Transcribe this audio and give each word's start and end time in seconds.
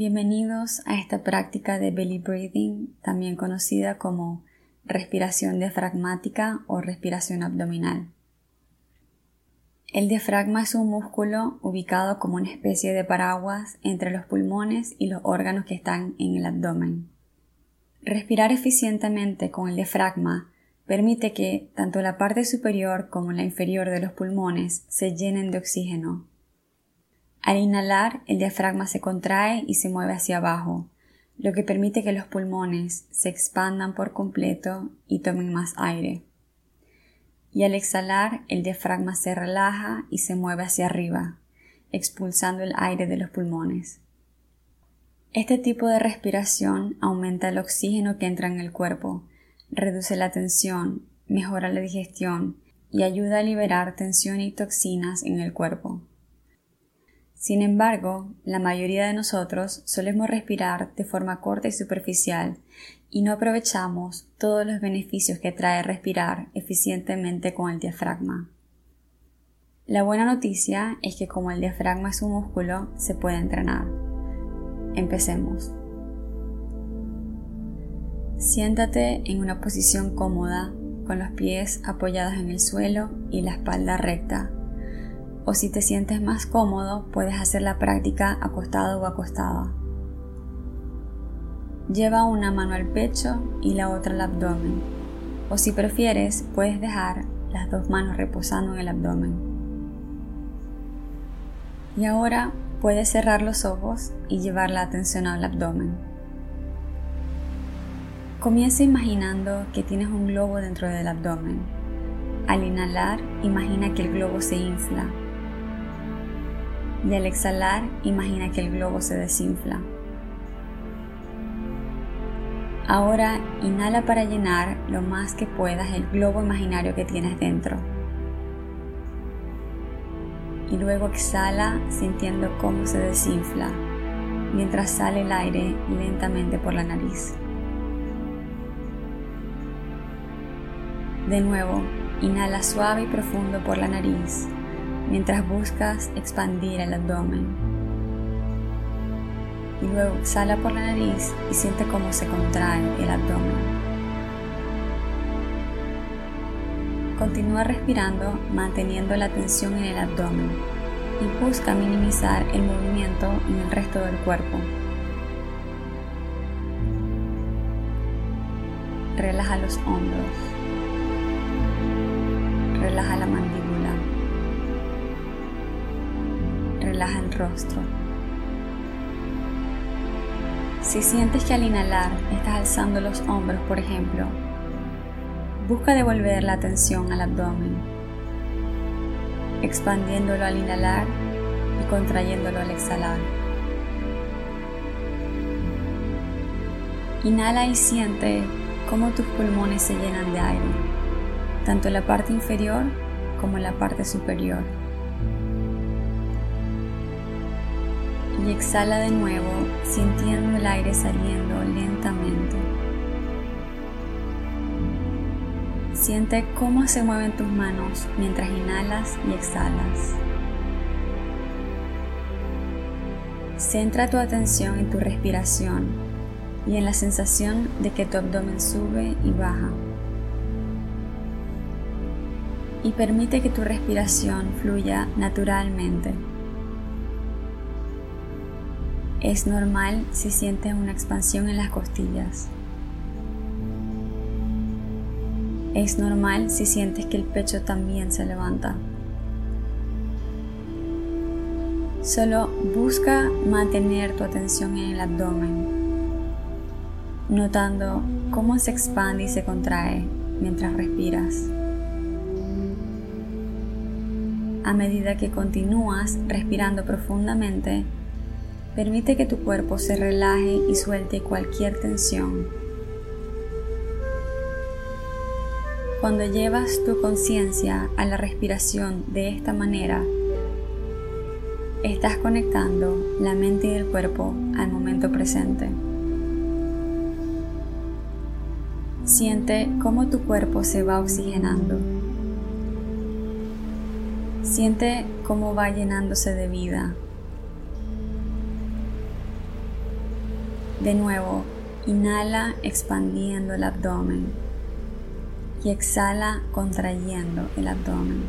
Bienvenidos 0.00 0.80
a 0.86 0.98
esta 0.98 1.22
práctica 1.22 1.78
de 1.78 1.90
belly 1.90 2.20
breathing, 2.20 2.96
también 3.02 3.36
conocida 3.36 3.98
como 3.98 4.42
respiración 4.82 5.58
diafragmática 5.58 6.60
o 6.68 6.80
respiración 6.80 7.42
abdominal. 7.42 8.08
El 9.92 10.08
diafragma 10.08 10.62
es 10.62 10.74
un 10.74 10.88
músculo 10.88 11.58
ubicado 11.60 12.18
como 12.18 12.36
una 12.36 12.50
especie 12.50 12.94
de 12.94 13.04
paraguas 13.04 13.76
entre 13.82 14.10
los 14.10 14.24
pulmones 14.24 14.94
y 14.98 15.08
los 15.08 15.20
órganos 15.22 15.66
que 15.66 15.74
están 15.74 16.14
en 16.18 16.34
el 16.36 16.46
abdomen. 16.46 17.10
Respirar 18.00 18.52
eficientemente 18.52 19.50
con 19.50 19.68
el 19.68 19.76
diafragma 19.76 20.50
permite 20.86 21.34
que 21.34 21.68
tanto 21.74 22.00
la 22.00 22.16
parte 22.16 22.46
superior 22.46 23.10
como 23.10 23.32
la 23.32 23.42
inferior 23.42 23.90
de 23.90 24.00
los 24.00 24.12
pulmones 24.12 24.82
se 24.88 25.14
llenen 25.14 25.50
de 25.50 25.58
oxígeno. 25.58 26.29
Al 27.42 27.56
inhalar, 27.56 28.22
el 28.26 28.38
diafragma 28.38 28.86
se 28.86 29.00
contrae 29.00 29.64
y 29.66 29.74
se 29.74 29.88
mueve 29.88 30.12
hacia 30.12 30.36
abajo, 30.36 30.88
lo 31.38 31.52
que 31.52 31.62
permite 31.62 32.04
que 32.04 32.12
los 32.12 32.26
pulmones 32.26 33.06
se 33.10 33.30
expandan 33.30 33.94
por 33.94 34.12
completo 34.12 34.90
y 35.06 35.20
tomen 35.20 35.52
más 35.52 35.72
aire. 35.76 36.22
Y 37.52 37.64
al 37.64 37.74
exhalar, 37.74 38.42
el 38.48 38.62
diafragma 38.62 39.14
se 39.14 39.34
relaja 39.34 40.04
y 40.10 40.18
se 40.18 40.36
mueve 40.36 40.64
hacia 40.64 40.86
arriba, 40.86 41.38
expulsando 41.92 42.62
el 42.62 42.72
aire 42.76 43.06
de 43.06 43.16
los 43.16 43.30
pulmones. 43.30 44.00
Este 45.32 45.58
tipo 45.58 45.88
de 45.88 45.98
respiración 45.98 46.96
aumenta 47.00 47.48
el 47.48 47.58
oxígeno 47.58 48.18
que 48.18 48.26
entra 48.26 48.48
en 48.48 48.60
el 48.60 48.72
cuerpo, 48.72 49.24
reduce 49.70 50.16
la 50.16 50.30
tensión, 50.30 51.06
mejora 51.26 51.72
la 51.72 51.80
digestión 51.80 52.56
y 52.90 53.04
ayuda 53.04 53.38
a 53.38 53.42
liberar 53.42 53.96
tensión 53.96 54.40
y 54.40 54.50
toxinas 54.50 55.22
en 55.22 55.40
el 55.40 55.52
cuerpo. 55.52 56.02
Sin 57.40 57.62
embargo, 57.62 58.34
la 58.44 58.58
mayoría 58.58 59.06
de 59.06 59.14
nosotros 59.14 59.80
solemos 59.86 60.28
respirar 60.28 60.94
de 60.94 61.04
forma 61.04 61.40
corta 61.40 61.68
y 61.68 61.72
superficial 61.72 62.58
y 63.08 63.22
no 63.22 63.32
aprovechamos 63.32 64.28
todos 64.36 64.66
los 64.66 64.82
beneficios 64.82 65.38
que 65.38 65.50
trae 65.50 65.82
respirar 65.82 66.48
eficientemente 66.52 67.54
con 67.54 67.70
el 67.70 67.80
diafragma. 67.80 68.50
La 69.86 70.02
buena 70.02 70.26
noticia 70.26 70.98
es 71.00 71.16
que 71.16 71.28
como 71.28 71.50
el 71.50 71.62
diafragma 71.62 72.10
es 72.10 72.20
un 72.20 72.32
músculo, 72.32 72.90
se 72.98 73.14
puede 73.14 73.38
entrenar. 73.38 73.86
Empecemos. 74.94 75.72
Siéntate 78.36 79.22
en 79.24 79.40
una 79.40 79.62
posición 79.62 80.14
cómoda 80.14 80.74
con 81.06 81.18
los 81.18 81.30
pies 81.30 81.80
apoyados 81.86 82.34
en 82.34 82.50
el 82.50 82.60
suelo 82.60 83.08
y 83.30 83.40
la 83.40 83.52
espalda 83.52 83.96
recta 83.96 84.50
o 85.44 85.54
si 85.54 85.70
te 85.70 85.82
sientes 85.82 86.20
más 86.20 86.46
cómodo 86.46 87.04
puedes 87.12 87.40
hacer 87.40 87.62
la 87.62 87.78
práctica 87.78 88.38
acostado 88.40 89.00
o 89.00 89.06
acostada. 89.06 89.72
Lleva 91.92 92.24
una 92.24 92.52
mano 92.52 92.74
al 92.74 92.86
pecho 92.86 93.40
y 93.62 93.74
la 93.74 93.88
otra 93.88 94.12
al 94.12 94.20
abdomen, 94.20 94.80
o 95.48 95.58
si 95.58 95.72
prefieres 95.72 96.44
puedes 96.54 96.80
dejar 96.80 97.24
las 97.52 97.70
dos 97.70 97.90
manos 97.90 98.16
reposando 98.16 98.74
en 98.74 98.80
el 98.80 98.88
abdomen. 98.88 99.34
Y 101.96 102.04
ahora 102.04 102.52
puedes 102.80 103.08
cerrar 103.08 103.42
los 103.42 103.64
ojos 103.64 104.12
y 104.28 104.38
llevar 104.38 104.70
la 104.70 104.82
atención 104.82 105.26
al 105.26 105.42
abdomen. 105.42 105.92
Comienza 108.38 108.84
imaginando 108.84 109.66
que 109.74 109.82
tienes 109.82 110.08
un 110.08 110.28
globo 110.28 110.58
dentro 110.58 110.88
del 110.88 111.08
abdomen. 111.08 111.58
Al 112.46 112.64
inhalar, 112.64 113.20
imagina 113.42 113.92
que 113.92 114.02
el 114.02 114.12
globo 114.12 114.40
se 114.40 114.56
infla 114.56 115.10
y 117.08 117.14
al 117.14 117.26
exhalar 117.26 117.82
imagina 118.02 118.50
que 118.50 118.60
el 118.60 118.72
globo 118.72 119.00
se 119.00 119.16
desinfla. 119.16 119.80
Ahora 122.86 123.38
inhala 123.62 124.02
para 124.02 124.24
llenar 124.24 124.76
lo 124.88 125.00
más 125.00 125.34
que 125.34 125.46
puedas 125.46 125.92
el 125.92 126.06
globo 126.08 126.42
imaginario 126.42 126.94
que 126.94 127.04
tienes 127.04 127.38
dentro. 127.38 127.76
Y 130.70 130.76
luego 130.76 131.06
exhala 131.06 131.80
sintiendo 131.88 132.50
cómo 132.60 132.86
se 132.86 132.98
desinfla 132.98 133.70
mientras 134.52 134.90
sale 134.90 135.22
el 135.22 135.32
aire 135.32 135.74
lentamente 135.88 136.58
por 136.58 136.74
la 136.74 136.82
nariz. 136.82 137.34
De 141.28 141.40
nuevo, 141.40 141.82
inhala 142.20 142.62
suave 142.62 143.02
y 143.04 143.06
profundo 143.06 143.62
por 143.64 143.78
la 143.78 143.86
nariz 143.86 144.48
mientras 145.10 145.46
buscas 145.46 146.10
expandir 146.16 146.80
el 146.80 146.94
abdomen. 146.94 147.46
Y 149.82 149.86
luego 149.86 150.16
exhala 150.16 150.56
por 150.56 150.72
la 150.72 150.86
nariz 150.86 151.32
y 151.50 151.54
siente 151.54 151.84
cómo 151.84 152.12
se 152.12 152.26
contrae 152.26 152.80
el 153.02 153.10
abdomen. 153.10 153.80
Continúa 157.18 157.64
respirando 157.64 158.38
manteniendo 158.54 159.14
la 159.16 159.28
tensión 159.28 159.74
en 159.74 159.84
el 159.84 159.98
abdomen 159.98 160.50
y 161.20 161.44
busca 161.44 161.74
minimizar 161.74 162.42
el 162.54 162.62
movimiento 162.62 163.30
en 163.48 163.56
el 163.56 163.70
resto 163.70 163.98
del 163.98 164.16
cuerpo. 164.18 164.58
Relaja 169.18 169.58
los 169.58 169.76
hombros. 169.78 170.26
Relaja 172.80 173.16
la 173.16 173.26
mandíbula. 173.26 173.69
El 177.08 177.32
rostro. 177.32 177.80
Si 180.82 181.02
sientes 181.02 181.44
que 181.44 181.54
al 181.54 181.62
inhalar 181.62 182.10
estás 182.32 182.54
alzando 182.54 183.00
los 183.00 183.20
hombros, 183.22 183.60
por 183.68 183.78
ejemplo, 183.78 184.26
busca 185.68 185.94
devolver 185.94 186.42
la 186.42 186.54
atención 186.54 187.10
al 187.12 187.22
abdomen, 187.22 187.76
expandiéndolo 189.62 190.44
al 190.44 190.58
inhalar 190.58 191.06
y 191.80 191.88
contrayéndolo 191.88 192.60
al 192.60 192.70
exhalar. 192.70 193.18
Inhala 197.24 197.66
y 197.66 197.74
siente 197.74 198.42
cómo 198.88 199.10
tus 199.10 199.26
pulmones 199.26 199.82
se 199.82 199.94
llenan 199.94 200.32
de 200.32 200.40
aire, 200.40 200.64
tanto 201.64 201.88
en 201.88 201.94
la 201.94 202.02
parte 202.02 202.32
inferior 202.32 202.82
como 203.40 203.56
en 203.56 203.62
la 203.62 203.72
parte 203.72 204.04
superior. 204.04 204.79
Exhala 208.52 208.98
de 208.98 209.10
nuevo 209.10 209.50
sintiendo 209.84 210.58
el 210.58 210.66
aire 210.66 210.94
saliendo 210.94 211.62
lentamente. 211.64 212.56
Siente 215.92 216.46
cómo 216.58 216.88
se 216.88 217.02
mueven 217.02 217.36
tus 217.36 217.46
manos 217.46 218.06
mientras 218.18 218.48
inhalas 218.48 219.18
y 219.28 219.34
exhalas. 219.34 220.14
Centra 223.58 224.08
tu 224.08 224.16
atención 224.16 224.78
en 224.78 224.88
tu 224.88 224.98
respiración 224.98 225.88
y 226.66 226.76
en 226.76 226.86
la 226.86 226.94
sensación 226.94 227.68
de 227.80 227.90
que 227.90 228.06
tu 228.06 228.16
abdomen 228.16 228.60
sube 228.60 229.14
y 229.22 229.30
baja. 229.30 229.70
Y 232.82 232.92
permite 232.92 233.42
que 233.42 233.50
tu 233.50 233.62
respiración 233.62 234.54
fluya 234.62 235.06
naturalmente. 235.18 236.14
Es 239.20 239.46
normal 239.46 240.06
si 240.12 240.30
sientes 240.30 240.72
una 240.72 240.92
expansión 240.92 241.50
en 241.50 241.58
las 241.58 241.68
costillas. 241.68 242.48
Es 245.74 245.98
normal 245.98 246.48
si 246.48 246.64
sientes 246.64 247.04
que 247.04 247.18
el 247.18 247.24
pecho 247.24 247.60
también 247.60 248.12
se 248.12 248.24
levanta. 248.24 248.76
Solo 252.02 252.48
busca 252.74 253.28
mantener 253.46 254.16
tu 254.16 254.24
atención 254.24 254.78
en 254.78 254.92
el 254.92 255.00
abdomen, 255.00 255.66
notando 257.28 258.02
cómo 258.30 258.58
se 258.58 258.70
expande 258.70 259.24
y 259.24 259.28
se 259.28 259.44
contrae 259.44 260.02
mientras 260.40 260.72
respiras. 260.72 261.44
A 264.64 264.72
medida 264.72 265.18
que 265.18 265.30
continúas 265.30 266.16
respirando 266.26 266.86
profundamente, 266.86 267.84
Permite 268.74 269.16
que 269.16 269.26
tu 269.26 269.38
cuerpo 269.38 269.78
se 269.78 269.96
relaje 269.96 270.60
y 270.68 270.76
suelte 270.76 271.20
cualquier 271.20 271.80
tensión. 271.80 272.46
Cuando 276.00 276.24
llevas 276.24 276.78
tu 276.86 277.00
conciencia 277.00 277.90
a 277.96 278.06
la 278.06 278.16
respiración 278.16 279.04
de 279.08 279.30
esta 279.30 279.52
manera, 279.52 280.04
estás 281.82 282.16
conectando 282.18 282.96
la 283.20 283.34
mente 283.34 283.66
y 283.66 283.74
el 283.74 283.86
cuerpo 283.86 284.32
al 284.56 284.70
momento 284.70 285.10
presente. 285.10 285.68
Siente 289.04 289.68
cómo 289.82 290.06
tu 290.06 290.20
cuerpo 290.20 290.62
se 290.62 290.84
va 290.84 291.00
oxigenando. 291.00 291.76
Siente 294.44 295.06
cómo 295.26 295.56
va 295.56 295.70
llenándose 295.70 296.34
de 296.34 296.46
vida 296.46 296.94
De 300.80 300.94
nuevo, 300.94 301.44
inhala 301.86 302.54
expandiendo 302.62 303.52
el 303.52 303.64
abdomen 303.64 304.32
y 305.62 305.68
exhala 305.68 306.40
contrayendo 306.52 307.50
el 307.58 307.68
abdomen. 307.68 308.22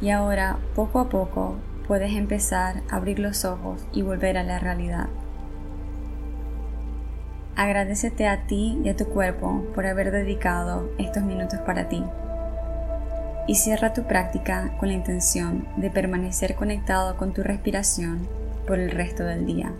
Y 0.00 0.10
ahora, 0.10 0.58
poco 0.76 1.00
a 1.00 1.08
poco, 1.08 1.56
puedes 1.88 2.12
empezar 2.12 2.82
a 2.90 2.96
abrir 2.96 3.18
los 3.18 3.44
ojos 3.44 3.84
y 3.92 4.02
volver 4.02 4.38
a 4.38 4.44
la 4.44 4.60
realidad. 4.60 5.08
Agradecete 7.56 8.28
a 8.28 8.46
ti 8.46 8.80
y 8.84 8.88
a 8.88 8.96
tu 8.96 9.06
cuerpo 9.06 9.64
por 9.74 9.84
haber 9.84 10.12
dedicado 10.12 10.88
estos 10.98 11.24
minutos 11.24 11.58
para 11.66 11.88
ti. 11.88 12.04
Y 13.48 13.56
cierra 13.56 13.92
tu 13.94 14.04
práctica 14.04 14.76
con 14.78 14.90
la 14.90 14.94
intención 14.94 15.66
de 15.76 15.90
permanecer 15.90 16.54
conectado 16.54 17.16
con 17.16 17.32
tu 17.32 17.42
respiración 17.42 18.41
por 18.66 18.78
el 18.78 18.90
resto 18.90 19.24
del 19.24 19.46
día. 19.46 19.72